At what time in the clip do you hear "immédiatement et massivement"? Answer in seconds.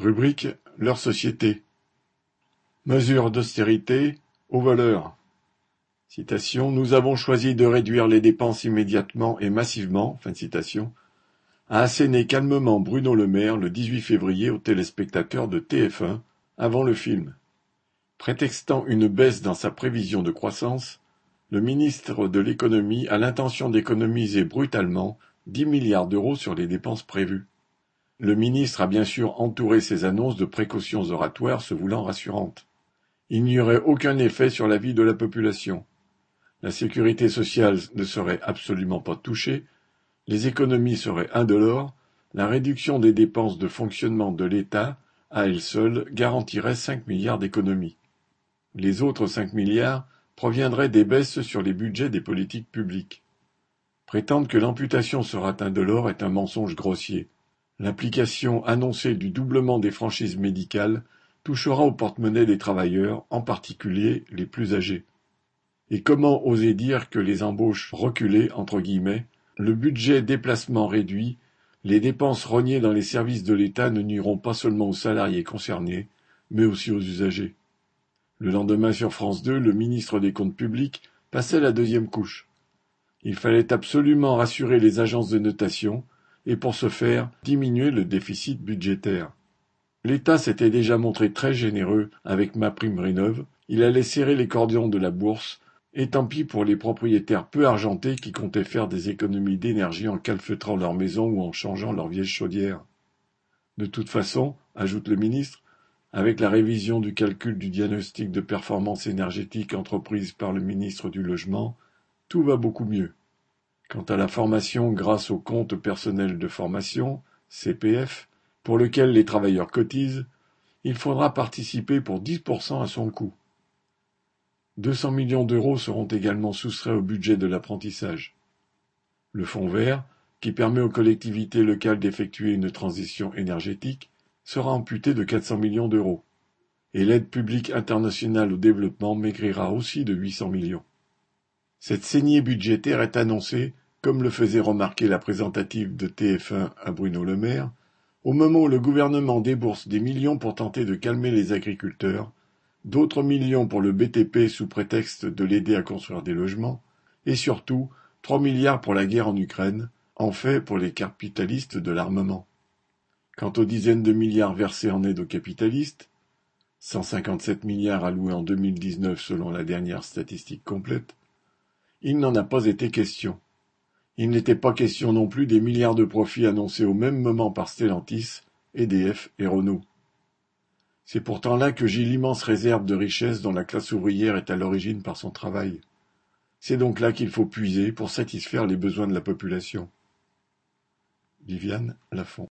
8.64-10.18